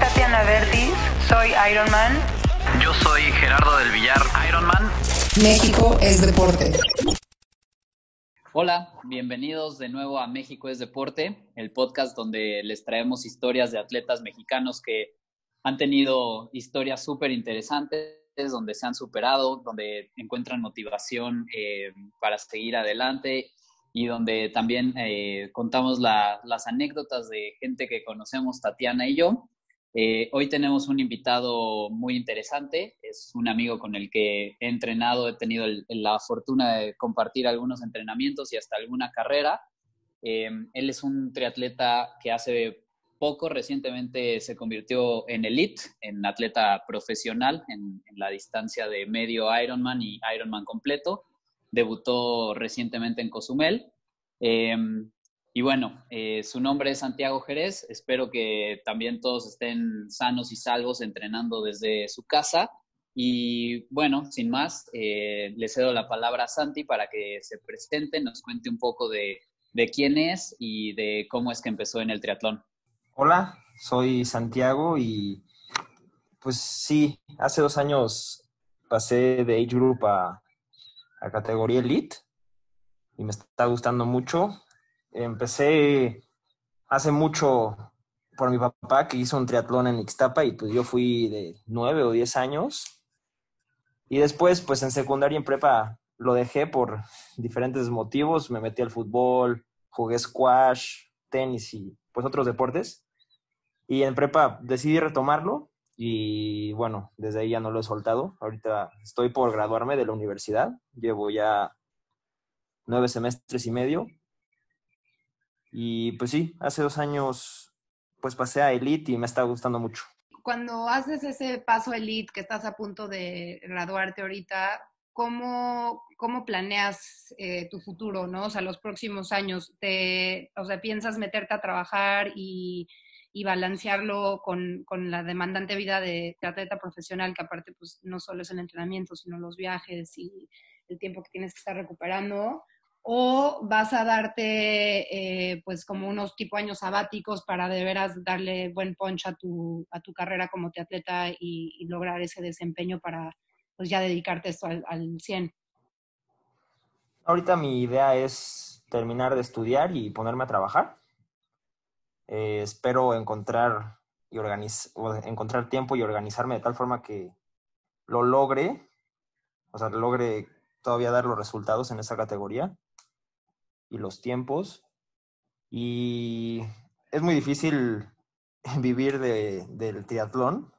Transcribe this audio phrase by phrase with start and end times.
[0.00, 0.92] Tatiana Verdis,
[1.26, 2.12] soy Ironman.
[2.82, 4.90] Yo soy Gerardo del Villar, Ironman.
[5.42, 6.72] México es deporte.
[8.52, 13.78] Hola, bienvenidos de nuevo a México es Deporte, el podcast donde les traemos historias de
[13.78, 15.14] atletas mexicanos que
[15.62, 18.18] han tenido historias súper interesantes,
[18.50, 23.50] donde se han superado, donde encuentran motivación eh, para seguir adelante
[23.94, 29.48] y donde también eh, contamos las anécdotas de gente que conocemos, Tatiana y yo.
[29.98, 35.26] Eh, hoy tenemos un invitado muy interesante, es un amigo con el que he entrenado,
[35.26, 39.58] he tenido la fortuna de compartir algunos entrenamientos y hasta alguna carrera.
[40.20, 42.84] Eh, él es un triatleta que hace
[43.18, 50.02] poco, recientemente se convirtió en elite, en atleta profesional en, la distancia de medio Ironman
[50.02, 51.22] y Ironman completo.
[51.70, 53.90] Debutó recientemente en Cozumel.
[54.40, 54.76] Eh,
[55.56, 57.86] y bueno, eh, su nombre es Santiago Jerez.
[57.88, 62.68] Espero que también todos estén sanos y salvos entrenando desde su casa.
[63.14, 68.20] Y bueno, sin más, eh, le cedo la palabra a Santi para que se presente,
[68.20, 69.40] nos cuente un poco de,
[69.72, 72.62] de quién es y de cómo es que empezó en el triatlón.
[73.14, 75.42] Hola, soy Santiago y
[76.38, 78.42] pues sí, hace dos años
[78.90, 80.42] pasé de Age Group a,
[81.22, 82.16] a categoría Elite
[83.16, 84.65] y me está gustando mucho
[85.16, 86.22] empecé
[86.88, 87.76] hace mucho
[88.36, 92.02] por mi papá que hizo un triatlón en Ixtapa y pues yo fui de nueve
[92.02, 93.02] o diez años.
[94.08, 97.00] Y después, pues en secundaria y en prepa lo dejé por
[97.36, 98.50] diferentes motivos.
[98.50, 103.04] Me metí al fútbol, jugué squash, tenis y pues otros deportes.
[103.88, 108.36] Y en prepa decidí retomarlo y bueno, desde ahí ya no lo he soltado.
[108.40, 110.72] Ahorita estoy por graduarme de la universidad.
[110.94, 111.74] Llevo ya
[112.84, 114.06] nueve semestres y medio
[115.78, 117.70] y pues sí, hace dos años
[118.22, 120.04] pues pasé a Elite y me está gustando mucho.
[120.42, 124.80] Cuando haces ese paso Elite, que estás a punto de graduarte ahorita,
[125.12, 128.46] ¿cómo, cómo planeas eh, tu futuro, no?
[128.46, 132.88] O sea, los próximos años, te, o sea, ¿piensas meterte a trabajar y,
[133.34, 138.18] y balancearlo con, con, la demandante vida de, de, atleta profesional, que aparte pues no
[138.18, 140.48] solo es el entrenamiento, sino los viajes y
[140.88, 142.62] el tiempo que tienes que estar recuperando?
[143.08, 148.72] O vas a darte eh, pues como unos tipo años sabáticos para de veras darle
[148.72, 153.30] buen punch a tu, a tu carrera como atleta y, lograr ese desempeño para
[153.76, 155.54] pues ya dedicarte esto al, al 100?
[157.26, 160.98] Ahorita mi idea es terminar de estudiar y ponerme a trabajar.
[162.26, 164.00] Eh, espero encontrar,
[164.30, 164.38] y
[165.28, 167.32] encontrar tiempo y organizarme de tal forma que
[168.08, 168.90] lo logre,
[169.70, 170.48] o sea, logre
[170.82, 172.76] todavía dar los resultados en esa categoría
[173.90, 174.84] y los tiempos.
[175.70, 176.62] Y
[177.10, 178.06] es muy difícil
[178.78, 180.72] vivir de, del triatlón.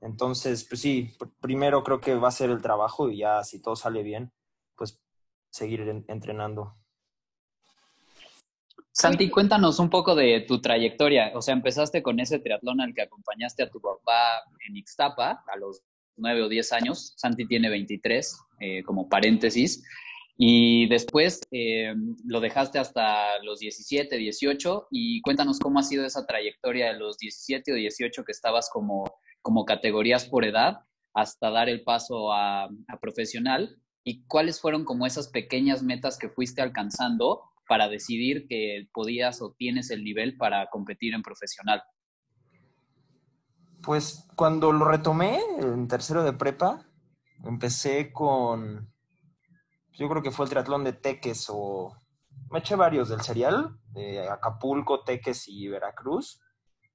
[0.00, 3.74] Entonces, pues sí, primero creo que va a ser el trabajo y ya si todo
[3.74, 4.32] sale bien,
[4.76, 5.00] pues
[5.50, 6.76] seguir entrenando.
[8.96, 11.32] Santi, cuéntanos un poco de tu trayectoria.
[11.34, 15.56] O sea, empezaste con ese triatlón al que acompañaste a tu papá en Ixtapa a
[15.56, 15.82] los
[16.16, 17.12] nueve o diez años.
[17.16, 19.84] Santi tiene 23, eh, como paréntesis.
[20.36, 26.26] Y después eh, lo dejaste hasta los 17, 18 y cuéntanos cómo ha sido esa
[26.26, 29.04] trayectoria de los 17 o 18 que estabas como,
[29.42, 30.80] como categorías por edad
[31.12, 36.28] hasta dar el paso a, a profesional y cuáles fueron como esas pequeñas metas que
[36.28, 41.82] fuiste alcanzando para decidir que podías o tienes el nivel para competir en profesional.
[43.82, 46.86] Pues cuando lo retomé en tercero de prepa,
[47.44, 48.93] empecé con
[49.94, 51.96] yo creo que fue el triatlón de Teques o...
[52.50, 56.40] Me eché varios del serial, de Acapulco, Teques y Veracruz,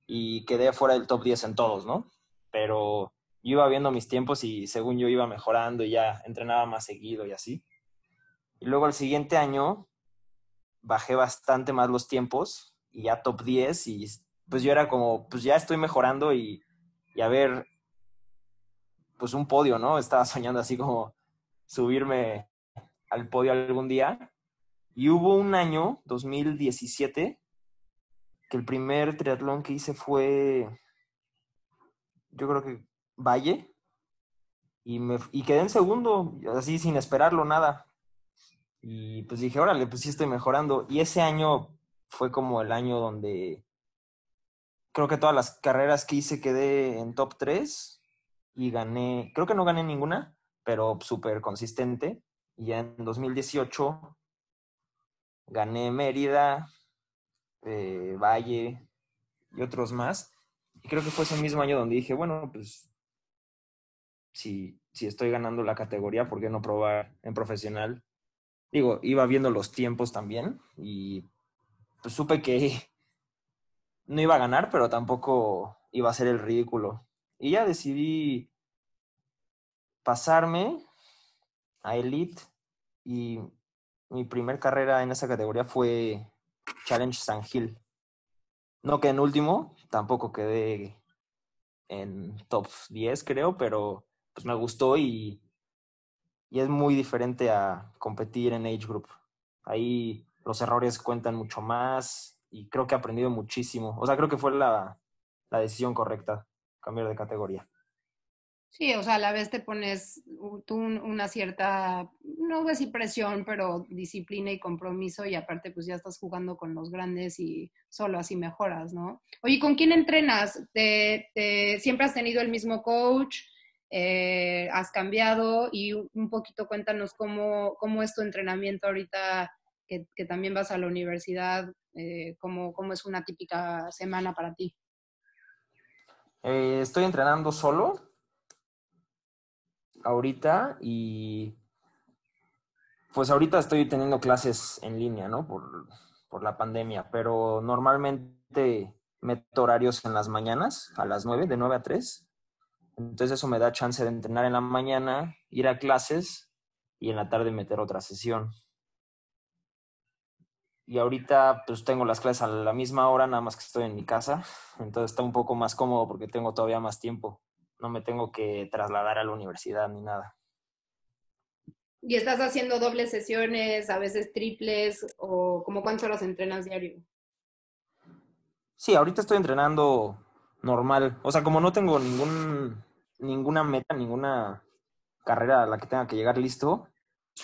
[0.05, 2.11] y quedé fuera del top 10 en todos, ¿no?
[2.51, 6.85] Pero yo iba viendo mis tiempos y según yo iba mejorando y ya entrenaba más
[6.85, 7.63] seguido y así.
[8.59, 9.87] Y luego el siguiente año
[10.81, 14.07] bajé bastante más los tiempos y ya top 10 y
[14.49, 16.61] pues yo era como, pues ya estoy mejorando y,
[17.15, 17.65] y a ver,
[19.17, 19.99] pues un podio, ¿no?
[19.99, 21.15] Estaba soñando así como
[21.65, 22.48] subirme
[23.09, 24.31] al podio algún día.
[24.95, 27.39] Y hubo un año, 2017,
[28.49, 30.67] que el primer triatlón que hice fue,
[32.31, 32.85] yo creo que
[33.15, 33.73] Valle,
[34.83, 37.85] y, me, y quedé en segundo, así sin esperarlo nada.
[38.81, 40.87] Y pues dije, órale, pues sí estoy mejorando.
[40.89, 41.77] Y ese año
[42.07, 43.63] fue como el año donde
[44.91, 48.01] creo que todas las carreras que hice quedé en top 3
[48.55, 52.23] y gané, creo que no gané ninguna, pero súper consistente.
[52.59, 54.17] Y ya en 2018
[55.47, 56.69] gané Mérida,
[57.61, 58.85] eh, Valle
[59.55, 60.33] y otros más.
[60.83, 62.91] Y creo que fue ese mismo año donde dije, bueno, pues
[64.33, 68.03] si, si estoy ganando la categoría, ¿por qué no probar en profesional?
[68.73, 71.23] Digo, iba viendo los tiempos también y
[72.01, 72.89] pues supe que
[74.05, 77.07] no iba a ganar, pero tampoco iba a ser el ridículo.
[77.37, 78.51] Y ya decidí
[80.03, 80.85] pasarme
[81.81, 82.48] a Elite
[83.09, 83.41] y
[84.09, 86.27] mi primer carrera en esa categoría fue
[86.85, 87.75] Challenge San Gil.
[88.83, 90.95] No quedé en último, tampoco quedé
[91.87, 95.41] en top 10 creo, pero pues me gustó y,
[96.51, 99.07] y es muy diferente a competir en Age Group.
[99.63, 103.97] Ahí los errores cuentan mucho más y creo que he aprendido muchísimo.
[103.99, 104.99] O sea, creo que fue la,
[105.49, 106.45] la decisión correcta,
[106.79, 107.67] cambiar de categoría.
[108.71, 110.23] Sí, o sea, a la vez te pones
[110.65, 115.87] tú una cierta, no voy a decir presión, pero disciplina y compromiso y aparte pues
[115.87, 119.23] ya estás jugando con los grandes y solo así mejoras, ¿no?
[119.41, 120.63] Oye, ¿con quién entrenas?
[120.71, 121.29] ¿Te,
[121.79, 123.37] siempre has tenido el mismo coach?
[123.89, 125.69] Eh, ¿Has cambiado?
[125.71, 129.51] Y un poquito cuéntanos cómo, cómo es tu entrenamiento ahorita
[129.87, 131.65] que, también vas a la universidad,
[131.95, 134.75] eh, cómo, cómo es una típica semana para ti.
[136.43, 138.08] Eh, estoy entrenando solo
[140.03, 141.55] ahorita y
[143.13, 145.47] pues ahorita estoy teniendo clases en línea, ¿no?
[145.47, 145.87] Por,
[146.29, 151.75] por la pandemia, pero normalmente meto horarios en las mañanas, a las 9, de 9
[151.75, 152.27] a 3.
[152.97, 156.51] Entonces eso me da chance de entrenar en la mañana, ir a clases
[156.99, 158.51] y en la tarde meter otra sesión.
[160.85, 163.95] Y ahorita pues tengo las clases a la misma hora, nada más que estoy en
[163.95, 164.43] mi casa.
[164.79, 167.41] Entonces está un poco más cómodo porque tengo todavía más tiempo
[167.79, 170.35] no me tengo que trasladar a la universidad ni nada.
[172.01, 177.01] ¿Y estás haciendo dobles sesiones, a veces triples, o como cuántas horas entrenas diario?
[178.77, 180.17] Sí, ahorita estoy entrenando
[180.61, 181.19] normal.
[181.23, 182.83] O sea, como no tengo ningún,
[183.19, 184.63] ninguna meta, ninguna
[185.25, 186.87] carrera a la que tenga que llegar listo,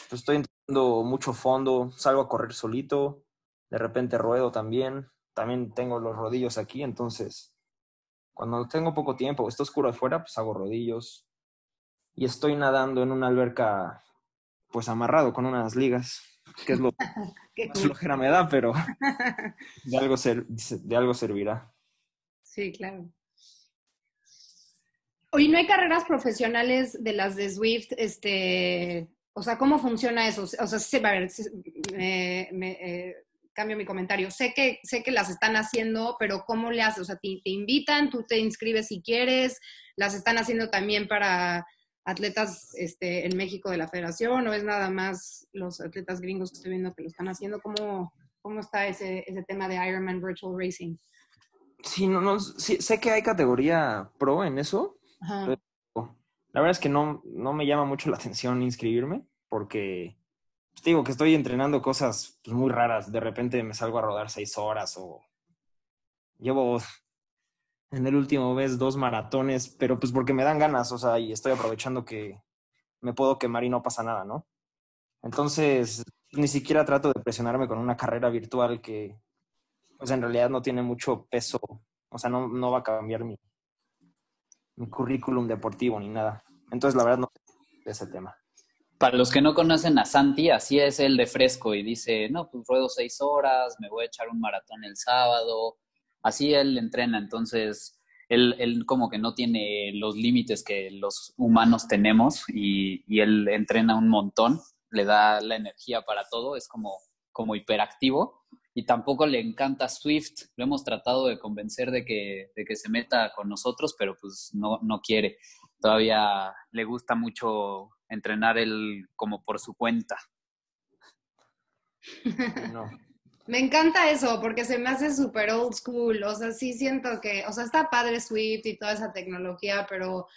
[0.10, 3.24] pues estoy entrenando mucho fondo, salgo a correr solito,
[3.70, 7.55] de repente ruedo también, también tengo los rodillos aquí, entonces
[8.36, 11.26] cuando tengo poco tiempo, está oscuro afuera, pues hago rodillos.
[12.14, 14.04] Y estoy nadando en una alberca,
[14.72, 16.22] pues amarrado con unas ligas,
[16.66, 16.92] que es lo
[17.56, 18.74] que flojera me da, pero
[19.86, 21.74] de algo, ser, de algo servirá.
[22.44, 23.10] Sí, claro.
[25.31, 27.94] Oye, ¿no hay carreras profesionales de las de Swift?
[27.98, 30.44] Este, o sea, ¿cómo funciona eso?
[30.44, 31.31] O sea, a ver,
[31.94, 34.30] me, me, eh, cambio mi comentario.
[34.30, 37.02] Sé que, sé que las están haciendo, pero ¿cómo le haces?
[37.02, 39.60] O sea, te, invitan, tú te inscribes si quieres,
[39.96, 41.66] las están haciendo también para
[42.04, 46.57] atletas este, en México de la federación, o es nada más los atletas gringos que
[46.57, 47.60] estoy viendo que lo están haciendo.
[47.62, 50.98] ¿Cómo, cómo está ese, ese tema de Ironman Virtual Racing?
[51.81, 54.98] Sí, no, no, sé que hay categoría pro en eso.
[55.19, 55.60] Pero
[56.52, 60.18] la verdad es que no, no me llama mucho la atención inscribirme porque
[60.75, 63.12] pues, digo que estoy entrenando cosas pues, muy raras.
[63.12, 65.22] De repente me salgo a rodar seis horas o
[66.38, 66.80] llevo
[67.92, 71.31] en el último mes dos maratones, pero pues porque me dan ganas, o sea, y
[71.31, 72.42] estoy aprovechando que
[73.01, 74.45] me puedo quemar y no pasa nada, ¿no?
[75.24, 79.18] Entonces, ni siquiera trato de presionarme con una carrera virtual que,
[79.98, 81.59] pues en realidad no tiene mucho peso,
[82.09, 83.38] o sea, no, no va a cambiar mi,
[84.76, 86.44] mi currículum deportivo ni nada.
[86.71, 88.35] Entonces, la verdad, no sé ese tema.
[88.97, 92.49] Para los que no conocen a Santi, así es él de fresco y dice, no,
[92.49, 95.78] pues ruedo seis horas, me voy a echar un maratón el sábado.
[96.23, 97.99] Así él entrena, entonces
[98.30, 103.47] él, él como que no tiene los límites que los humanos tenemos y, y, él
[103.49, 104.59] entrena un montón,
[104.92, 106.97] le da la energía para todo, es como,
[107.31, 110.49] como hiperactivo y tampoco le encanta Swift.
[110.57, 114.52] Lo hemos tratado de convencer de que, de que se meta con nosotros, pero pues
[114.54, 115.37] no, no quiere.
[115.80, 120.18] Todavía le gusta mucho entrenar él como por su cuenta.
[123.47, 126.24] Me encanta eso porque se me hace súper old school.
[126.24, 130.28] O sea, sí siento que, o sea, está padre Swift y toda esa tecnología, pero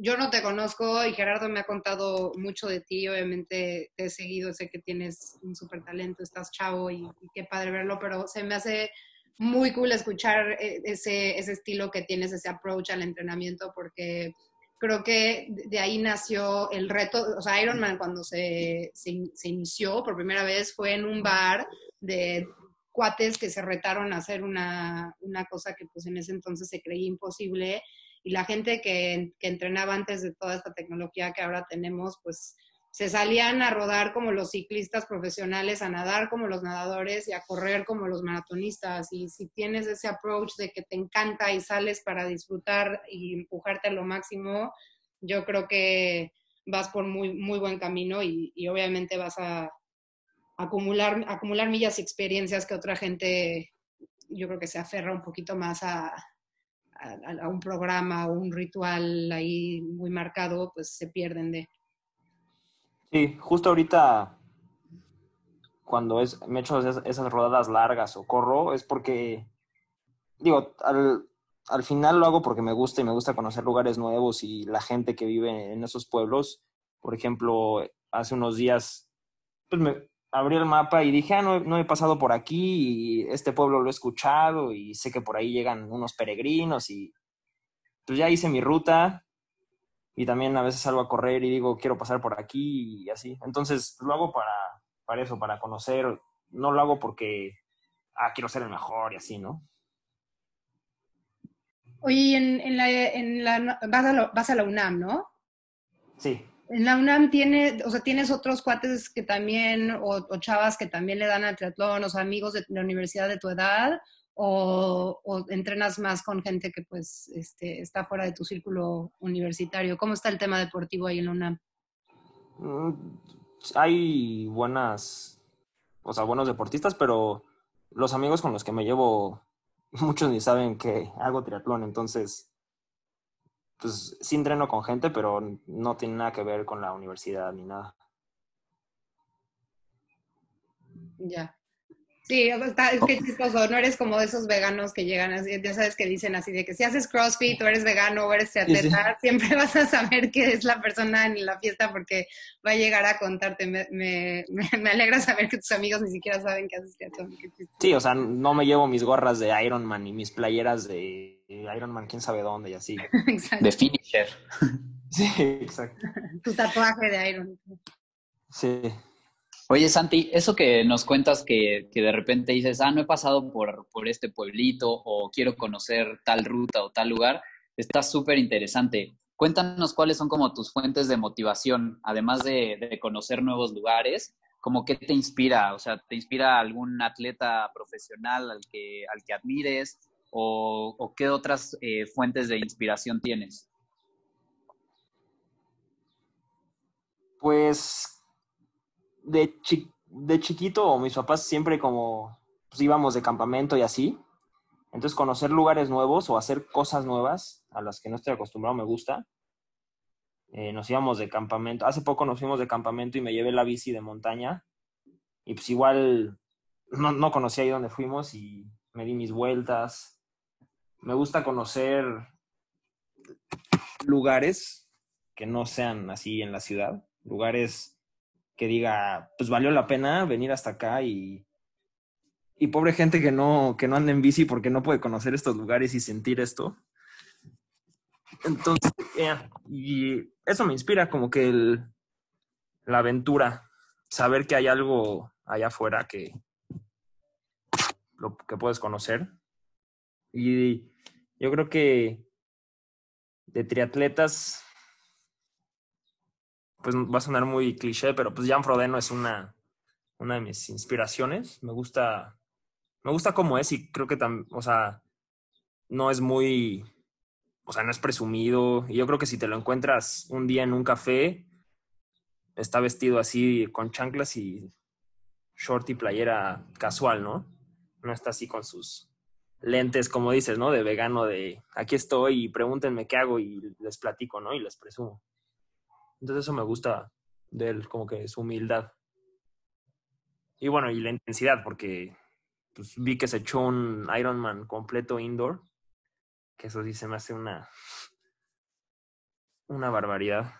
[0.00, 3.06] yo no te conozco y Gerardo me ha contado mucho de ti.
[3.06, 7.44] Obviamente te he seguido, sé que tienes un súper talento, estás chavo y, y, qué
[7.44, 8.90] padre verlo, pero se me hace
[9.38, 14.34] muy cool escuchar eh, ese, ese estilo que tienes, ese approach al entrenamiento porque
[14.80, 20.16] creo que de ahí nació el reto, o sea, Ironman cuando se, se, inició por
[20.16, 21.68] primera vez fue en un bar
[22.00, 22.48] de
[22.90, 26.80] cuates que se retaron a hacer una, una cosa que pues en ese entonces se
[26.80, 27.82] creía imposible
[28.22, 32.56] y la gente que, que, entrenaba antes de toda esta tecnología que ahora tenemos, pues
[32.90, 37.42] se salían a rodar como los ciclistas profesionales, a nadar como los nadadores y a
[37.46, 39.12] correr como los maratonistas.
[39.12, 43.88] Y si tienes ese approach de que te encanta y sales para disfrutar y empujarte
[43.88, 44.72] a lo máximo,
[45.20, 46.32] yo creo que
[46.66, 49.70] vas por muy, muy buen camino y, obviamente vas a
[50.58, 53.72] acumular, acumular millas y experiencias que otra gente,
[54.28, 58.52] yo creo que se aferra un poquito más a, a, a un programa o un
[58.52, 61.68] ritual ahí muy marcado, pues se pierden de.
[63.12, 64.38] Sí, justo ahorita
[65.82, 69.48] cuando me echo esas, esas rodadas largas o corro, es porque,
[70.38, 71.28] digo, al,
[71.68, 74.80] al final lo hago porque me gusta y me gusta conocer lugares nuevos y la
[74.80, 76.62] gente que vive en esos pueblos.
[77.00, 79.10] Por ejemplo, hace unos días,
[79.68, 83.22] pues me abrí el mapa y dije, ah, no, no he pasado por aquí y
[83.22, 87.12] este pueblo lo he escuchado y sé que por ahí llegan unos peregrinos y
[88.04, 89.26] pues ya hice mi ruta
[90.20, 93.38] y también a veces salgo a correr y digo, quiero pasar por aquí y así.
[93.42, 94.52] Entonces lo hago para,
[95.06, 97.56] para eso, para conocer, no lo hago porque,
[98.16, 99.66] ah, quiero ser el mejor y así, ¿no?
[102.00, 105.26] Oye, en, en la, en la, vas, a la, vas a la UNAM, ¿no?
[106.18, 106.44] Sí.
[106.68, 110.86] En la UNAM tiene, o sea, tienes otros cuates que también, o, o chavas que
[110.86, 113.98] también le dan al triatlón, o sea, amigos de la universidad de tu edad,
[114.42, 119.98] o, o, entrenas más con gente que pues este, está fuera de tu círculo universitario?
[119.98, 121.58] ¿Cómo está el tema deportivo ahí en la UNAM?
[122.58, 122.92] Mm,
[123.74, 125.42] hay buenas,
[126.02, 127.44] o sea, buenos deportistas, pero
[127.90, 129.42] los amigos con los que me llevo,
[129.92, 132.50] muchos ni saben que hago triatlón, entonces,
[133.78, 137.66] pues sí entreno con gente, pero no tiene nada que ver con la universidad ni
[137.66, 137.94] nada.
[141.18, 141.59] Ya.
[142.30, 145.74] Sí, está, es que chistoso, no eres como de esos veganos que llegan así, ya
[145.74, 148.82] sabes que dicen así de que si haces CrossFit o eres vegano o eres triatleta,
[148.82, 149.16] sí, sí.
[149.20, 152.28] siempre vas a saber que es la persona en la fiesta porque
[152.64, 153.66] va a llegar a contarte.
[153.66, 154.44] Me, me,
[154.78, 157.36] me alegra saber que tus amigos ni siquiera saben que haces triatlón.
[157.80, 161.42] Sí, o sea, no me llevo mis gorras de Iron Man y mis playeras de
[161.48, 162.96] Iron Man, quién sabe dónde y así.
[163.26, 163.64] Exacto.
[163.64, 164.28] De finisher.
[165.10, 166.06] Sí, exacto.
[166.44, 167.80] tu tatuaje de Iron Man.
[168.50, 168.80] Sí.
[169.72, 173.86] Oye, Santi, eso que nos cuentas que, de repente dices, ah, no he pasado por,
[173.92, 177.40] por este pueblito o quiero conocer tal ruta o tal lugar,
[177.76, 179.16] está súper interesante.
[179.36, 184.84] Cuéntanos cuáles son como tus fuentes de motivación, además de, de, conocer nuevos lugares, como
[184.84, 190.00] qué te inspira, o sea, ¿te inspira algún atleta profesional al que, al que admires
[190.32, 193.70] o, o qué otras eh, fuentes de inspiración tienes?
[197.38, 198.19] Pues
[199.30, 204.18] de, chi de chiquito, mis papás siempre como pues, íbamos de campamento y así.
[204.92, 208.84] Entonces, conocer lugares nuevos o hacer cosas nuevas a las que no estoy acostumbrado me
[208.84, 209.26] gusta.
[210.52, 211.86] Eh, nos íbamos de campamento.
[211.86, 214.64] Hace poco nos fuimos de campamento y me llevé la bici de montaña.
[215.44, 216.38] Y pues igual
[216.90, 220.20] no, no conocía ahí donde fuimos y me di mis vueltas.
[220.98, 222.04] Me gusta conocer
[224.04, 224.90] lugares
[225.36, 227.06] que no sean así en la ciudad.
[227.22, 227.99] Lugares
[228.60, 231.46] que diga, pues valió la pena venir hasta acá y,
[232.58, 235.56] y pobre gente que no, que no anda en bici porque no puede conocer estos
[235.56, 236.76] lugares y sentir esto.
[238.44, 241.86] Entonces, yeah, y eso me inspira como que el,
[242.84, 243.70] la aventura,
[244.10, 246.34] saber que hay algo allá afuera que,
[248.18, 249.26] lo, que puedes conocer.
[250.34, 250.82] Y
[251.38, 252.26] yo creo que
[253.46, 254.62] de triatletas
[256.82, 259.54] pues va a sonar muy cliché, pero pues Jan Frodeno es una,
[260.18, 261.62] una de mis inspiraciones.
[261.62, 262.38] Me gusta,
[263.02, 265.02] me gusta cómo es y creo que también, o sea,
[265.88, 266.84] no es muy,
[267.64, 268.86] o sea, no es presumido.
[268.88, 271.46] Y yo creo que si te lo encuentras un día en un café,
[272.56, 274.72] está vestido así con chanclas y
[275.56, 277.46] short y playera casual, ¿no?
[278.02, 279.10] No está así con sus
[279.60, 280.70] lentes, como dices, ¿no?
[280.70, 284.54] De vegano, de aquí estoy y pregúntenme qué hago y les platico, ¿no?
[284.54, 285.22] Y les presumo.
[286.20, 287.10] Entonces eso me gusta
[287.50, 288.92] de él, como que su humildad.
[290.58, 292.16] Y bueno, y la intensidad, porque
[292.74, 295.62] pues, vi que se echó un Ironman completo indoor,
[296.56, 297.68] que eso sí se me hace una,
[299.68, 300.52] una barbaridad.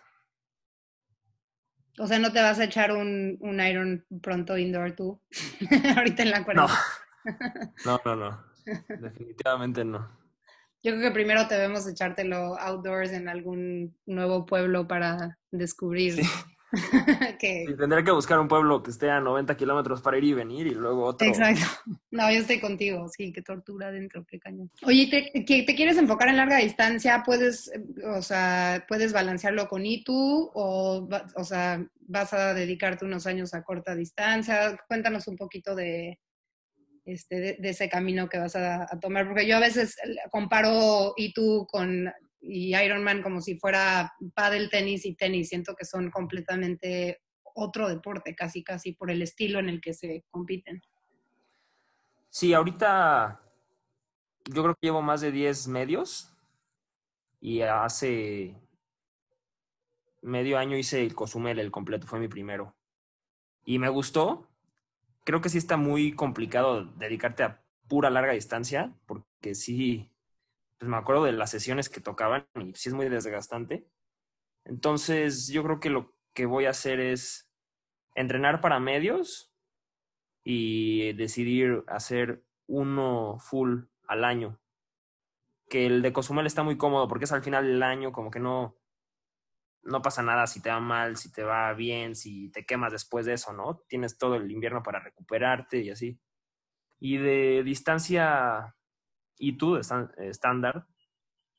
[1.99, 5.21] O sea, ¿no te vas a echar un, un Iron pronto indoor tú?
[5.97, 6.79] Ahorita en la cuarentena.
[7.85, 7.99] No.
[8.05, 8.45] no, no, no.
[8.99, 10.20] Definitivamente no.
[10.83, 16.15] Yo creo que primero debemos echártelo outdoors en algún nuevo pueblo para descubrir.
[16.15, 16.23] Sí.
[17.39, 17.65] que...
[17.77, 20.71] Tendré que buscar un pueblo que esté a 90 kilómetros para ir y venir y
[20.71, 21.27] luego otro.
[21.27, 21.65] Exacto.
[22.11, 23.07] No, yo estoy contigo.
[23.07, 24.69] Sí, qué tortura dentro, qué cañón.
[24.83, 27.23] Oye, ¿te, que te quieres enfocar en larga distancia?
[27.25, 27.71] ¿Puedes,
[28.03, 33.63] o sea, puedes balancearlo con ITU o, o sea, vas a dedicarte unos años a
[33.63, 34.77] corta distancia?
[34.89, 36.19] Cuéntanos un poquito de,
[37.13, 41.67] este, de, ese camino que vas a, tomar, porque yo a veces eh, comparo ITU
[41.69, 45.49] con y Ironman como si fuera pádel, tenis y tenis.
[45.49, 47.21] Siento que son completamente
[47.53, 50.81] otro deporte, casi, casi por el estilo en el que se compiten.
[52.29, 53.41] Sí, ahorita
[54.45, 56.33] yo creo que llevo más de 10 medios
[57.39, 58.55] y hace
[60.21, 62.75] medio año hice el Cozumel, el completo, fue mi primero.
[63.65, 64.50] Y me gustó.
[65.23, 70.11] Creo que sí está muy complicado dedicarte a pura larga distancia, porque sí,
[70.77, 73.87] pues me acuerdo de las sesiones que tocaban y sí es muy desgastante.
[74.65, 77.49] Entonces, yo creo que lo que voy a hacer es
[78.15, 79.53] entrenar para medios
[80.43, 84.59] y decidir hacer uno full al año.
[85.69, 88.39] Que el de Cozumel está muy cómodo porque es al final del año, como que
[88.39, 88.80] no,
[89.83, 93.25] no pasa nada si te va mal, si te va bien, si te quemas después
[93.25, 93.83] de eso, ¿no?
[93.87, 96.19] Tienes todo el invierno para recuperarte y así.
[96.99, 98.75] Y de distancia
[99.37, 100.85] y tú, estándar,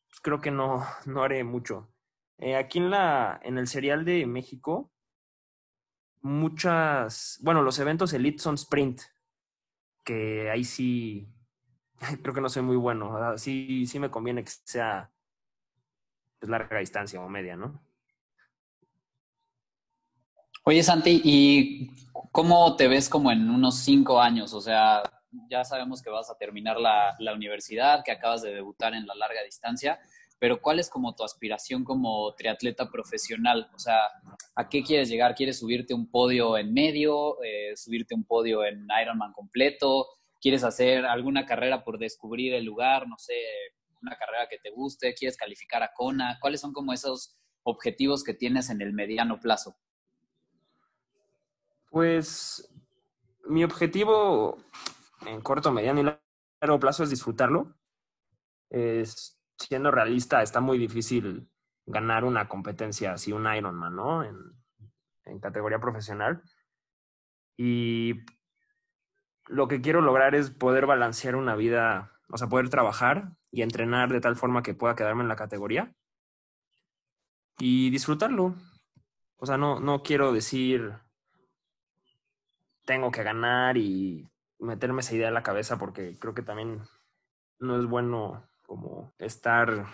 [0.08, 1.92] pues creo que no, no haré mucho.
[2.38, 4.92] Eh, aquí en, la, en el serial de México,
[6.22, 9.02] muchas, bueno, los eventos elite son sprint,
[10.04, 11.28] que ahí sí,
[12.22, 13.36] creo que no soy muy bueno.
[13.38, 15.12] Sí, sí me conviene que sea
[16.38, 17.80] pues, larga distancia o media, ¿no?
[20.64, 21.90] Oye, Santi, ¿y
[22.30, 24.54] cómo te ves como en unos cinco años?
[24.54, 25.02] O sea,
[25.50, 29.16] ya sabemos que vas a terminar la, la universidad, que acabas de debutar en la
[29.16, 29.98] larga distancia,
[30.38, 33.70] pero ¿cuál es como tu aspiración como triatleta profesional?
[33.74, 33.98] O sea,
[34.54, 35.34] ¿a qué quieres llegar?
[35.34, 40.06] ¿Quieres subirte un podio en medio, eh, subirte un podio en Ironman completo?
[40.40, 43.08] ¿Quieres hacer alguna carrera por descubrir el lugar?
[43.08, 43.34] No sé,
[44.00, 46.38] una carrera que te guste, ¿quieres calificar a Kona?
[46.40, 49.76] ¿Cuáles son como esos objetivos que tienes en el mediano plazo?
[51.92, 52.74] Pues
[53.44, 54.56] mi objetivo
[55.26, 56.04] en corto, mediano y
[56.62, 57.76] largo plazo es disfrutarlo.
[58.70, 61.50] Es, siendo realista, está muy difícil
[61.84, 64.24] ganar una competencia así, un Ironman, ¿no?
[64.24, 64.58] En,
[65.40, 66.42] categoría profesional.
[67.58, 68.24] Y
[69.46, 74.10] lo que quiero lograr es poder balancear una vida, o sea, poder trabajar y entrenar
[74.10, 75.94] de tal forma que pueda quedarme en la categoría
[77.58, 78.54] y disfrutarlo.
[79.36, 80.98] O sea, no, no quiero decir
[82.84, 86.80] tengo que ganar y meterme esa idea en la cabeza porque creo que también
[87.58, 89.86] no es bueno como estar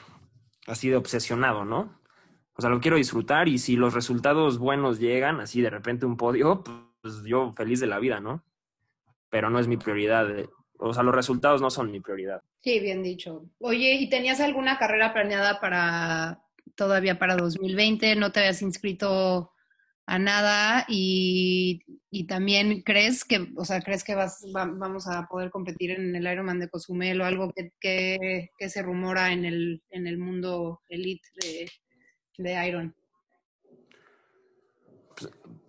[0.66, 1.98] así de obsesionado, ¿no?
[2.54, 6.16] O sea, lo quiero disfrutar y si los resultados buenos llegan, así de repente un
[6.16, 6.62] podio,
[7.00, 8.44] pues yo feliz de la vida, ¿no?
[9.30, 10.28] Pero no es mi prioridad.
[10.38, 10.48] eh.
[10.78, 12.42] O sea, los resultados no son mi prioridad.
[12.62, 13.44] Sí, bien dicho.
[13.58, 16.40] Oye, ¿y tenías alguna carrera planeada para
[16.74, 18.16] todavía para 2020?
[18.16, 19.52] ¿No te habías inscrito
[20.08, 20.84] a nada?
[20.88, 25.90] Y, y también crees que, o sea, crees que vas, va- vamos a poder competir
[25.92, 30.06] en el Ironman de Cozumel o algo que, que, que se rumora en el, en
[30.06, 31.70] el mundo elite de,
[32.38, 32.94] de Iron?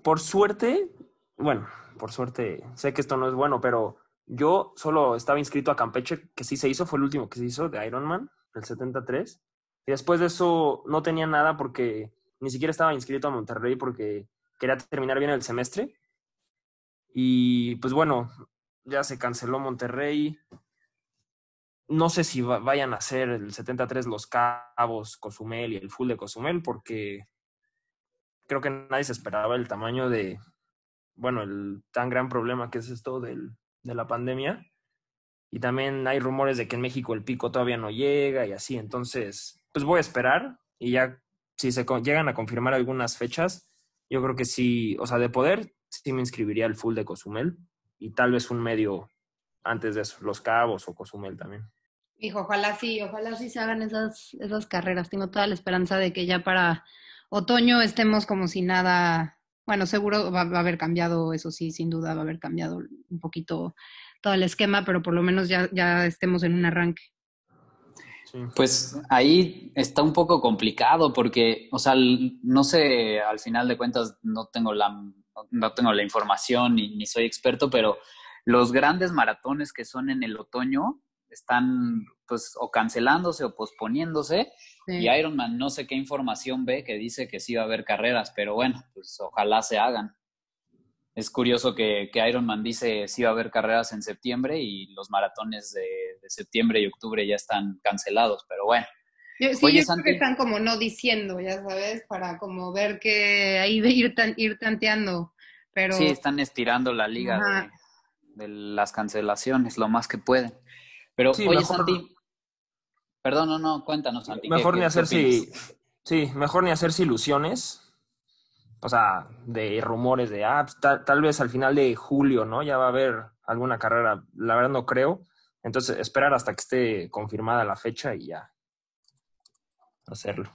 [0.04, 0.90] Por suerte,
[1.38, 5.76] bueno, por suerte, sé que esto no es bueno, pero yo solo estaba inscrito a
[5.76, 9.42] Campeche, que sí se hizo, fue el último que se hizo de Ironman, el 73.
[9.86, 14.28] Y después de eso no tenía nada porque ni siquiera estaba inscrito a Monterrey porque
[14.60, 15.94] quería terminar bien el semestre.
[17.14, 18.32] Y pues bueno,
[18.84, 20.38] ya se canceló Monterrey.
[21.88, 26.08] No sé si va- vayan a hacer el 73 Los Cabos, Cozumel y el full
[26.08, 27.28] de Cozumel porque
[28.48, 30.40] creo que nadie se esperaba el tamaño de,
[31.16, 33.52] bueno, el tan gran problema que es esto del,
[33.84, 34.66] de la pandemia.
[35.52, 38.78] Y también hay rumores de que en México el pico todavía no llega y así.
[38.78, 41.20] Entonces, pues voy a esperar y ya
[41.60, 43.70] si se llegan a confirmar algunas fechas,
[44.10, 47.58] yo creo que sí, o sea, de poder, sí me inscribiría al full de Cozumel
[48.00, 49.10] y tal vez un medio
[49.64, 51.70] antes de eso, Los Cabos o Cozumel también.
[52.18, 55.10] Hijo, ojalá sí, ojalá sí se hagan esas, esas carreras.
[55.10, 56.86] Tengo toda la esperanza de que ya para
[57.30, 61.90] otoño estemos como si nada, bueno, seguro va, va a haber cambiado, eso sí, sin
[61.90, 62.78] duda va a haber cambiado
[63.10, 63.76] un poquito
[64.22, 67.04] todo el esquema, pero por lo menos ya, ya estemos en un arranque.
[68.32, 68.40] Sí.
[68.56, 74.18] Pues ahí está un poco complicado porque, o sea, no sé, al final de cuentas
[74.22, 74.90] no tengo la,
[75.52, 77.98] no tengo la información ni, ni soy experto, pero
[78.46, 84.52] los grandes maratones que son en el otoño están pues o cancelándose o posponiéndose.
[84.88, 88.32] Y Ironman no sé qué información ve que dice que sí va a haber carreras,
[88.36, 90.16] pero bueno, pues ojalá se hagan.
[91.20, 95.10] Es curioso que, que Ironman dice sí va a haber carreras en septiembre y los
[95.10, 98.86] maratones de, septiembre y octubre ya están cancelados, pero bueno.
[99.40, 103.60] Yo, sí, yo creo que están como no diciendo, ya sabes, para como ver que
[103.60, 105.34] ahí ir, ir tanteando.
[105.74, 105.96] Pero...
[105.96, 107.70] Sí, están estirando la liga
[108.36, 110.54] de, las cancelaciones lo más que pueden.
[111.16, 112.16] Pero oye, Santi,
[113.22, 114.48] perdón, no, no, cuéntanos, Santi.
[114.48, 115.50] Mejor ni hacerse,
[116.04, 117.79] sí, mejor ni hacerse ilusiones.
[118.82, 122.64] O sea, de rumores de, ah, pues, tal, vez al final de julio, ¿no?
[122.64, 124.24] Ya va a haber alguna carrera.
[124.36, 125.26] La verdad no creo.
[125.64, 128.52] Entonces, esperar hasta que esté confirmada la fecha y ya
[130.08, 130.54] hacerlo.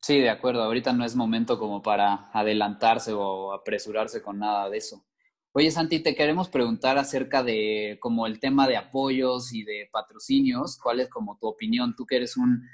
[0.00, 0.62] Sí, de acuerdo.
[0.62, 5.06] Ahorita no es momento como para adelantarse o apresurarse con nada de eso.
[5.52, 10.78] Oye, Santi, te queremos preguntar acerca de como el tema de apoyos y de patrocinios.
[10.82, 11.94] ¿Cuál es como tu opinión?
[11.94, 12.68] Tú que eres un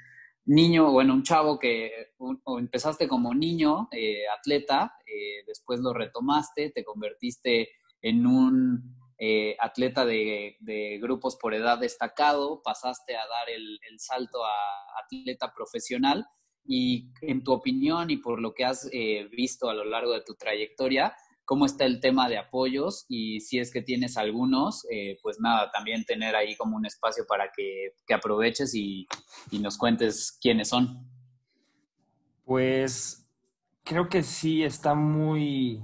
[0.45, 6.71] niño, bueno, un chavo que o empezaste como niño eh, atleta, eh, después lo retomaste,
[6.71, 7.69] te convertiste
[8.01, 10.57] en un eh, atleta de,
[11.01, 16.25] grupos por edad destacado, pasaste a dar el salto a atleta profesional
[16.65, 20.21] y en tu opinión y por lo que has eh, visto a lo largo de
[20.21, 21.15] tu trayectoria,
[21.51, 23.05] ¿cómo está el tema de apoyos?
[23.09, 27.25] Y si es que tienes algunos, eh, pues nada, también tener ahí como un espacio
[27.27, 29.05] para que, aproveches y,
[29.59, 31.11] nos cuentes quiénes son.
[32.45, 33.29] Pues
[33.83, 35.83] creo que sí está muy,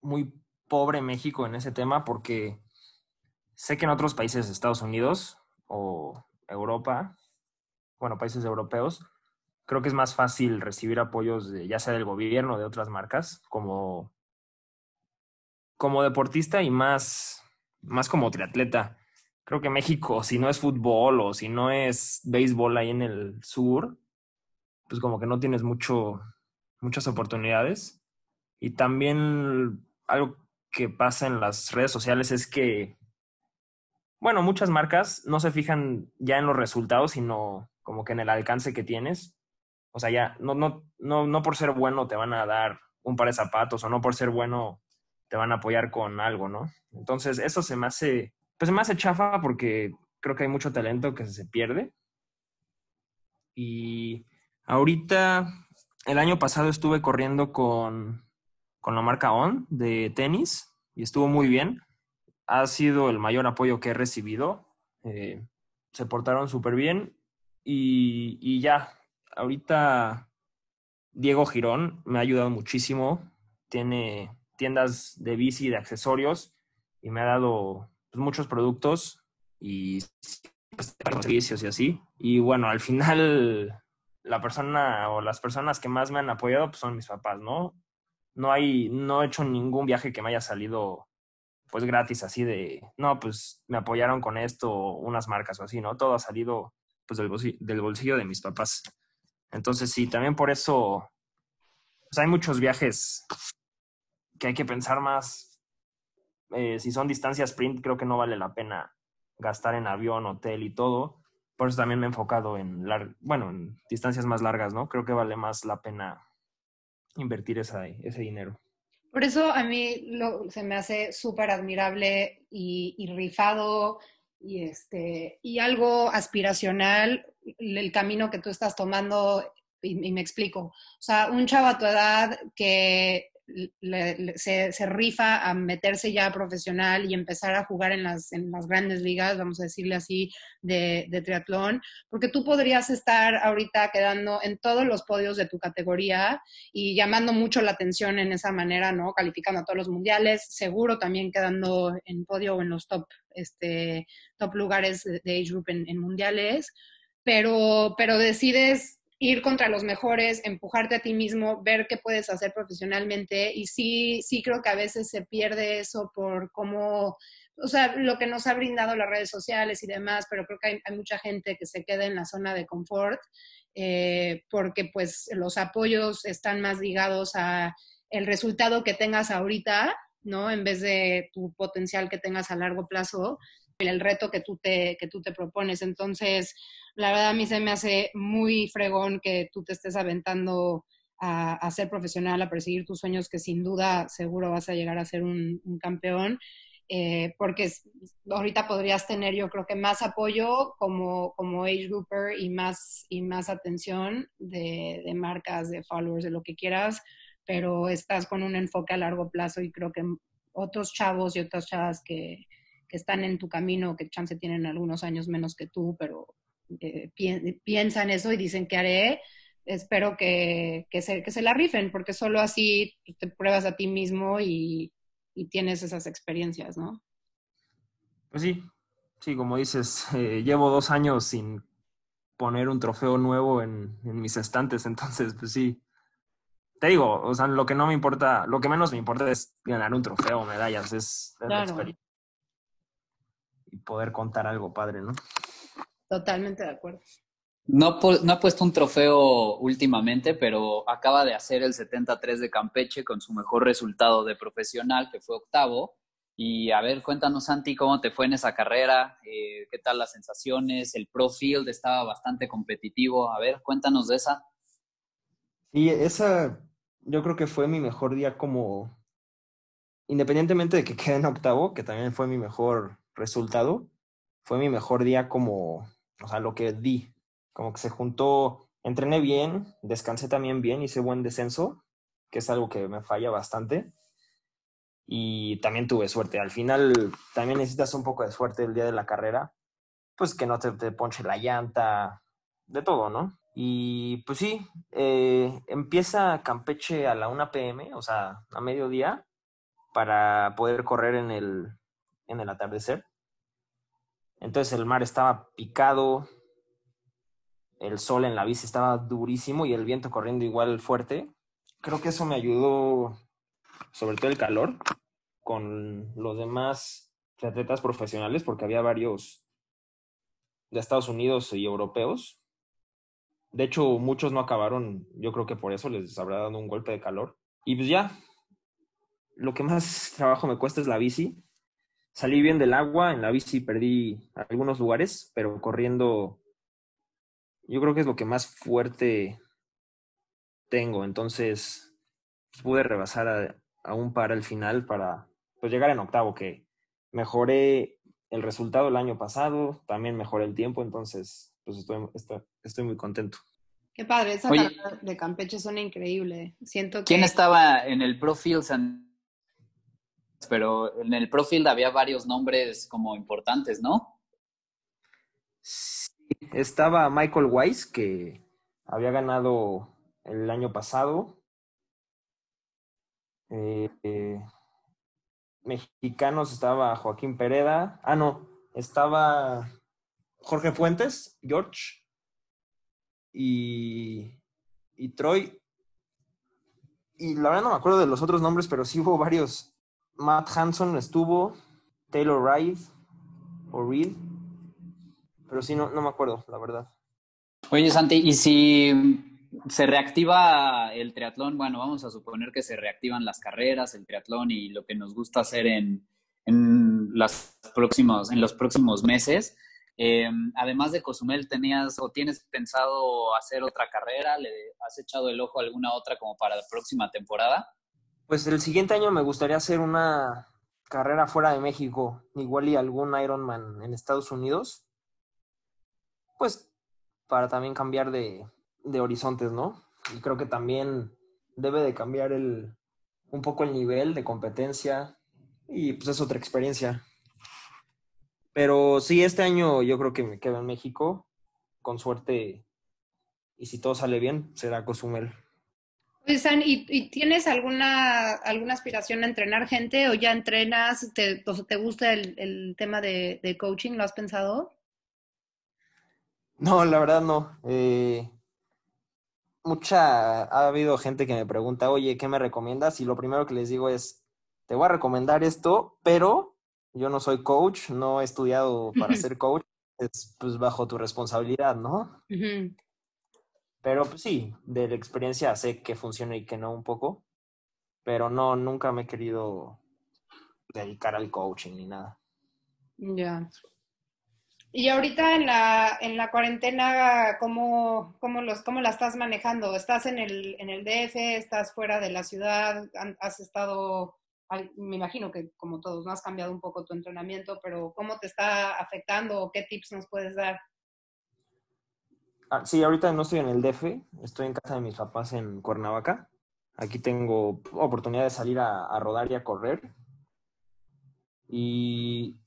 [0.00, 0.32] muy
[0.66, 2.58] pobre México en ese tema porque
[3.54, 7.18] sé que en otros países, Estados Unidos o Europa,
[7.98, 9.04] bueno, países europeos,
[9.66, 12.88] creo que es más fácil recibir apoyos de, ya sea del gobierno o de otras
[12.88, 14.15] marcas como,
[15.76, 17.42] como deportista y más,
[17.82, 18.98] más como triatleta.
[19.44, 23.38] Creo que México, si no es fútbol o si no es béisbol ahí en el
[23.42, 23.96] sur,
[24.88, 26.20] pues como que no tienes mucho,
[26.80, 28.02] muchas oportunidades.
[28.58, 30.36] Y también algo
[30.70, 32.96] que pasa en las redes sociales es que,
[34.20, 38.28] bueno, muchas marcas no se fijan ya en los resultados, sino como que en el
[38.28, 39.36] alcance que tienes.
[39.92, 43.16] O sea, ya no, no, no, no por ser bueno te van a dar un
[43.16, 44.82] par de zapatos o no por ser bueno
[45.28, 46.70] te van a apoyar con algo, ¿no?
[46.92, 50.72] Entonces, eso se me hace, pues se me hace chafa porque creo que hay mucho
[50.72, 51.92] talento que se pierde.
[53.54, 54.26] Y
[54.64, 55.48] ahorita,
[56.06, 58.24] el año pasado estuve corriendo con,
[58.80, 61.82] con la marca On de tenis y estuvo muy bien.
[62.46, 64.66] Ha sido el mayor apoyo que he recibido.
[65.02, 65.44] Eh,
[65.92, 67.16] se portaron súper bien
[67.64, 68.92] y, y ya,
[69.34, 70.30] ahorita
[71.12, 73.32] Diego Girón me ha ayudado muchísimo.
[73.68, 76.54] Tiene tiendas de bici, de accesorios
[77.00, 79.22] y me ha dado pues, muchos productos
[79.60, 80.02] y
[80.78, 82.00] servicios y así.
[82.18, 83.82] Y bueno, al final
[84.22, 87.74] la persona o las personas que más me han apoyado pues, son mis papás, ¿no?
[88.34, 91.06] No hay, no he hecho ningún viaje que me haya salido
[91.70, 95.96] pues gratis así de, no, pues me apoyaron con esto, unas marcas o así, ¿no?
[95.96, 96.74] Todo ha salido
[97.06, 98.82] pues del bolsillo de mis papás.
[99.50, 101.10] Entonces, sí, también por eso
[102.10, 103.24] pues, hay muchos viajes
[104.38, 105.60] que hay que pensar más.
[106.50, 108.94] Eh, si son distancias sprint, creo que no vale la pena
[109.38, 111.22] gastar en avión, hotel y todo.
[111.56, 112.86] Por eso también me he enfocado en,
[113.20, 114.88] bueno, en distancias más largas, ¿no?
[114.88, 116.28] Creo que vale más la pena
[117.16, 118.60] invertir esa, ese dinero.
[119.10, 120.08] Por eso a mí
[120.50, 123.98] se me hace súper admirable y, y, rifado
[124.38, 127.24] y, este, y algo aspiracional
[127.58, 129.42] el camino que tú estás tomando
[129.82, 130.60] y, me explico.
[130.60, 133.30] O sea, un chavo a tu edad que
[134.36, 139.02] se, rifa a meterse ya profesional y empezar a jugar en las, en las grandes
[139.02, 140.30] ligas, vamos a decirle así,
[140.62, 146.40] de, triatlón, porque tú podrías estar ahorita quedando en todos los podios de tu categoría
[146.72, 149.12] y llamando mucho la atención en esa manera, ¿no?
[149.12, 154.06] Calificando a todos los mundiales, seguro también quedando en podio o en los top, este,
[154.36, 156.72] top lugares de age group en, en mundiales
[157.26, 162.52] pero, pero decides ir contra los mejores, empujarte a ti mismo, ver qué puedes hacer
[162.52, 167.16] profesionalmente y sí, sí creo que a veces se pierde eso por cómo,
[167.56, 170.82] o sea, lo que nos ha brindado las redes sociales y demás, pero creo que
[170.84, 173.20] hay, mucha gente que se queda en la zona de confort
[173.74, 177.74] eh, porque pues los apoyos están más ligados a
[178.10, 180.50] el resultado que tengas ahorita, ¿no?
[180.50, 183.38] En vez de tu potencial que tengas a largo plazo
[183.78, 185.82] el reto que tú te, que tú te propones.
[185.82, 186.54] Entonces,
[186.94, 190.84] la verdad a mí se me hace muy fregón que tú te estés aventando
[191.18, 195.04] a, ser profesional, a perseguir tus sueños, que sin duda seguro vas a llegar a
[195.04, 196.38] ser un, campeón.
[196.88, 197.70] eh, porque
[198.30, 203.22] ahorita podrías tener yo creo que más apoyo como, como age grouper y más, y
[203.22, 207.02] más atención de, de marcas, de followers, de lo que quieras,
[207.44, 210.02] pero estás con un enfoque a largo plazo y creo que
[210.52, 212.46] otros chavos y otras chavas que,
[212.88, 216.28] que están en tu camino, que chance tienen algunos años menos que tú, pero
[216.80, 219.20] eh, pi- piensan eso y dicen que haré,
[219.64, 223.86] espero que, que, se, que se la rifen, porque solo así te pruebas a ti
[223.88, 224.92] mismo y,
[225.34, 227.02] y tienes esas experiencias, ¿no?
[228.30, 228.62] Pues sí,
[229.20, 231.64] sí, como dices, eh, llevo dos años sin
[232.36, 235.82] poner un trofeo nuevo en, en mis estantes, entonces, pues sí.
[236.80, 239.54] Te digo, o sea, lo que no me importa, lo que menos me importa es
[239.64, 242.05] ganar un trofeo o medallas, es, es la experiencia.
[243.70, 245.12] Y poder contar algo padre, ¿no?
[246.08, 247.00] Totalmente de acuerdo.
[247.66, 252.40] No, ha pu- no ha puesto un trofeo últimamente, pero acaba de hacer el 73
[252.40, 255.96] de Campeche con su mejor resultado de profesional, que fue octavo.
[256.36, 260.12] Y a ver, cuéntanos, Santi, cómo te fue en esa carrera, Eh, qué tal las
[260.12, 263.32] sensaciones, el Pro Field estaba bastante competitivo.
[263.32, 264.42] A ver, cuéntanos de esa.
[265.72, 266.60] Sí, esa
[267.02, 268.90] yo creo que fue mi mejor día como,
[270.08, 273.88] independientemente de que quede en octavo, que también fue mi mejor resultado,
[274.44, 275.88] fue mi mejor día como,
[276.22, 277.12] o sea, lo que di,
[277.52, 281.82] como que se juntó, entrené bien, descansé también bien, hice buen descenso,
[282.30, 283.92] que es algo que me falla bastante,
[285.06, 286.38] y también tuve suerte.
[286.38, 289.52] Al final también necesitas un poco de suerte el día de la carrera,
[290.16, 292.22] pues que no te, te ponche la llanta,
[292.66, 293.38] de todo, ¿no?
[293.54, 299.24] Y pues sí, eh, empieza Campeche a la 1 pm, o sea, a mediodía,
[299.94, 301.78] para poder correr en el,
[302.28, 303.04] en el atardecer.
[304.40, 306.28] Entonces el mar estaba picado,
[307.80, 311.30] el sol en la bici estaba durísimo y el viento corriendo igual fuerte.
[311.80, 313.18] Creo que eso me ayudó,
[313.92, 314.76] sobre todo el calor,
[315.42, 317.12] con los demás
[317.42, 319.46] atletas profesionales, porque había varios
[320.70, 322.40] de Estados Unidos y europeos.
[323.52, 326.92] De hecho, muchos no acabaron, yo creo que por eso les habrá dado un golpe
[326.92, 327.36] de calor.
[327.64, 328.18] Y pues ya,
[329.36, 331.42] lo que más trabajo me cuesta es la bici.
[332.16, 336.40] Salí bien del agua, en la bici perdí algunos lugares, pero corriendo
[337.68, 339.38] yo creo que es lo que más fuerte
[340.70, 341.04] tengo.
[341.04, 341.94] Entonces
[342.50, 345.28] pues, pude rebasar a, a un par al final para
[345.60, 346.64] pues, llegar en octavo, que
[347.12, 347.98] mejoré
[348.30, 352.96] el resultado el año pasado, también mejoré el tiempo, entonces pues estoy, estoy, estoy muy
[352.96, 353.36] contento.
[353.92, 354.74] Qué padre, esa Oye.
[354.74, 356.56] carrera de Campeche suena increíble.
[356.64, 357.04] Siento que...
[357.04, 359.05] ¿Quién estaba en el Pro Field, San-
[360.48, 364.20] Pero en el Pro Field había varios nombres como importantes, ¿no?
[365.60, 366.12] Sí,
[366.52, 368.44] estaba Michael Weiss, que
[368.84, 369.88] había ganado
[370.24, 371.38] el año pasado.
[373.48, 374.44] Eh, eh,
[375.62, 378.00] mexicanos estaba Joaquín Pereda.
[378.02, 379.68] Ah, no, estaba
[380.38, 382.04] Jorge Fuentes, George
[383.32, 384.40] y,
[384.94, 385.60] y Troy.
[387.18, 389.75] Y la verdad no me acuerdo de los otros nombres, pero sí hubo varios.
[390.18, 391.54] Matt Hanson estuvo,
[392.10, 392.78] Taylor Reid
[393.72, 394.12] o Reed.
[395.48, 396.88] Pero sí, no, no me acuerdo, la verdad.
[397.70, 398.92] Oye, Santi, ¿y si
[399.68, 401.56] se reactiva el triatlón?
[401.58, 405.14] Bueno, vamos a suponer que se reactivan las carreras, el triatlón y lo que nos
[405.14, 406.06] gusta hacer en,
[406.44, 409.56] en, las próximos, en los próximos meses.
[409.98, 414.38] Eh, además de Cozumel, ¿tenías o tienes pensado hacer otra carrera?
[414.38, 414.50] ¿Le
[414.86, 417.68] has echado el ojo a alguna otra como para la próxima temporada?
[418.26, 420.48] Pues el siguiente año me gustaría hacer una
[420.88, 424.84] carrera fuera de México, igual y algún Ironman en Estados Unidos.
[426.38, 426.68] Pues
[427.28, 428.44] para también cambiar de,
[428.84, 429.84] de horizontes, ¿no?
[430.14, 431.16] Y creo que también
[431.54, 432.76] debe de cambiar el,
[433.30, 435.18] un poco el nivel de competencia
[435.68, 437.04] y pues es otra experiencia.
[438.52, 441.28] Pero sí, este año yo creo que me quedo en México,
[441.82, 442.66] con suerte,
[443.56, 445.32] y si todo sale bien, será Cozumel.
[446.28, 451.10] Oye, San, ¿y, y tienes alguna, alguna aspiración a entrenar gente o ya entrenas?
[451.14, 453.92] ¿Te, o sea, ¿te gusta el, el tema de, de coaching?
[453.92, 454.74] ¿Lo has pensado?
[456.58, 457.58] No, la verdad no.
[457.64, 458.30] Eh,
[459.64, 463.00] mucha, ha habido gente que me pregunta, oye, ¿qué me recomiendas?
[463.00, 464.24] Y lo primero que les digo es,
[464.66, 466.56] te voy a recomendar esto, pero
[466.92, 469.62] yo no soy coach, no he estudiado para ser coach,
[469.98, 472.22] es pues bajo tu responsabilidad, ¿no?
[472.30, 472.74] Ujú.
[473.86, 477.22] Pero pues sí, de la experiencia sé que funciona y que no un poco,
[478.04, 479.78] pero no, nunca me he querido
[480.74, 482.18] dedicar al coaching ni nada.
[482.98, 483.48] Ya.
[484.72, 489.74] Y ahorita en la, en la cuarentena, ¿cómo, cómo, los, ¿cómo la estás manejando?
[489.74, 491.36] ¿Estás en el, en el DF?
[491.36, 492.84] ¿Estás fuera de la ciudad?
[492.94, 494.16] ¿Han- ¿Has estado
[494.76, 496.12] me imagino que como todos, ¿no?
[496.12, 500.36] Has cambiado un poco tu entrenamiento, pero ¿cómo te está afectando qué tips nos puedes
[500.36, 500.60] dar?
[502.48, 503.84] Ah, sí, ahorita no estoy en el DF,
[504.22, 506.30] estoy en casa de mis papás en Cuernavaca.
[506.76, 509.94] Aquí tengo oportunidad de salir a, rodar y a correr.
[511.48, 512.38] Y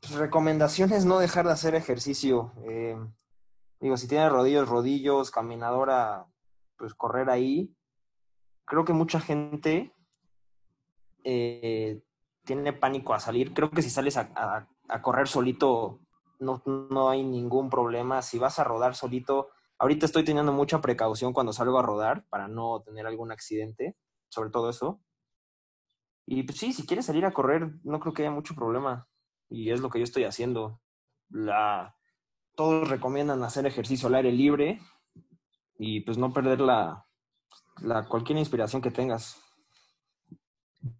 [0.00, 2.52] pues, recomendaciones no dejar de hacer ejercicio.
[2.68, 2.96] Eh,
[3.80, 6.26] digo, si tienes rodillos, rodillos, caminadora,
[6.76, 7.74] pues correr ahí.
[8.64, 9.92] Creo que mucha gente
[11.24, 12.00] eh,
[12.44, 13.52] tiene pánico a salir.
[13.54, 14.68] Creo que si sales a,
[15.02, 16.00] correr solito
[16.38, 18.22] no, no, hay ningún problema.
[18.22, 19.48] Si vas a rodar solito,
[19.78, 23.96] ahorita estoy teniendo mucha precaución cuando salgo a rodar para no tener algún accidente,
[24.28, 25.00] sobre todo eso.
[26.26, 29.08] Y pues sí, si quieres salir a correr, no creo que haya mucho problema.
[29.48, 30.80] Y es lo que yo estoy haciendo.
[31.30, 31.96] La,
[32.54, 34.80] todos recomiendan hacer ejercicio al aire libre
[35.78, 37.06] y pues no perder la,
[37.80, 39.40] la cualquier inspiración que tengas.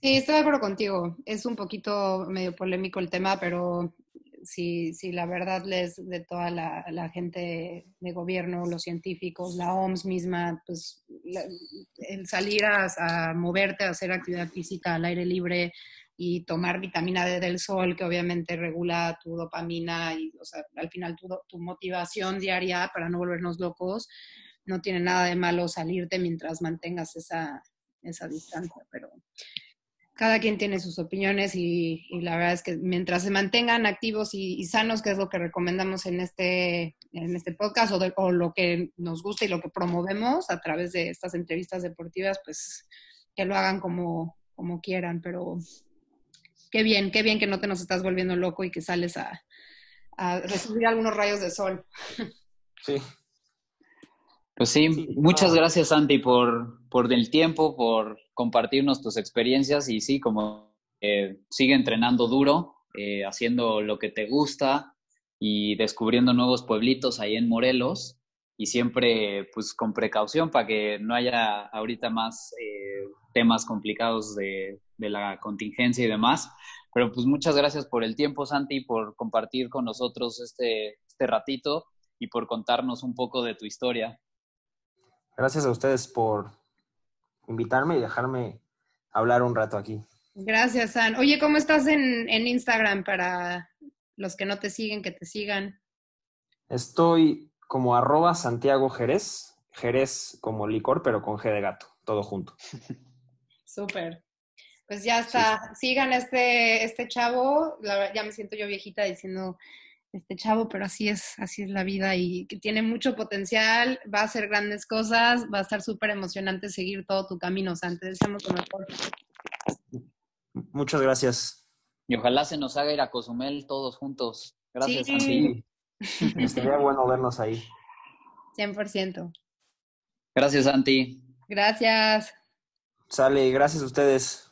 [0.00, 1.16] Sí, estoy de acuerdo contigo.
[1.24, 3.94] Es un poquito medio polémico el tema, pero
[4.42, 10.04] si, si la verdad les de toda la, gente de gobierno, los científicos, la OMS
[10.04, 11.04] misma, pues
[11.96, 15.72] el salir a, moverte, a hacer actividad física al aire libre
[16.16, 20.90] y tomar vitamina D del sol, que obviamente regula tu dopamina y, o sea, al
[20.90, 24.08] final tu, tu motivación diaria para no volvernos locos,
[24.64, 27.62] no tiene nada de malo salirte mientras mantengas esa,
[28.02, 29.10] esa distancia, pero
[30.18, 34.64] cada quien tiene sus opiniones y, la verdad es que mientras se mantengan activos y,
[34.64, 38.90] sanos, que es lo que recomendamos en este, en este podcast o, o, lo que
[38.96, 42.88] nos gusta y lo que promovemos a través de estas entrevistas deportivas, pues
[43.36, 45.58] que lo hagan como, como quieran, pero
[46.72, 49.44] qué bien, qué bien que no te nos estás volviendo loco y que sales a,
[50.16, 51.86] a recibir algunos rayos de sol.
[52.84, 52.96] Sí,
[54.56, 60.20] pues sí, muchas gracias Santi por, por el tiempo, por compartirnos tus experiencias y sí,
[60.20, 64.94] como eh, sigue entrenando duro, eh, haciendo lo que te gusta
[65.40, 68.20] y descubriendo nuevos pueblitos ahí en Morelos
[68.56, 74.82] y siempre pues con precaución para que no haya ahorita más eh, temas complicados de,
[74.98, 76.48] de la contingencia y demás.
[76.94, 81.86] Pero pues muchas gracias por el tiempo Santi, por compartir con nosotros este, este ratito
[82.20, 84.16] y por contarnos un poco de tu historia.
[85.36, 86.57] Gracias a ustedes por
[87.48, 88.60] invitarme y dejarme
[89.10, 90.00] hablar un rato aquí.
[90.34, 91.16] Gracias, San.
[91.16, 93.70] Oye, ¿cómo estás en, Instagram para
[94.16, 95.80] los que no te siguen, que te sigan?
[96.68, 102.54] Estoy como arroba Santiago Jerez, Jerez como licor, pero con G de gato, todo junto.
[103.64, 104.22] Súper.
[104.86, 105.74] Pues ya está.
[105.74, 107.78] Sigan a este, este chavo.
[107.82, 109.58] ya me siento yo viejita diciendo
[110.12, 114.20] este chavo, pero así es, así es la vida y que tiene mucho potencial, va
[114.20, 117.96] a hacer grandes cosas, va a estar súper emocionante seguir todo tu camino, o sea,
[117.96, 118.86] te deseamos lo mejor.
[120.72, 121.68] Muchas gracias.
[122.08, 124.56] Y ojalá se nos haga ir a Cozumel todos juntos.
[124.72, 125.18] Gracias, sí.
[125.18, 125.64] Santi.
[126.42, 127.62] Estaría bueno vernos ahí.
[128.56, 129.32] 100%.
[130.34, 131.22] Gracias, Santi.
[131.48, 132.32] Gracias.
[133.08, 134.47] Sale, gracias a ustedes.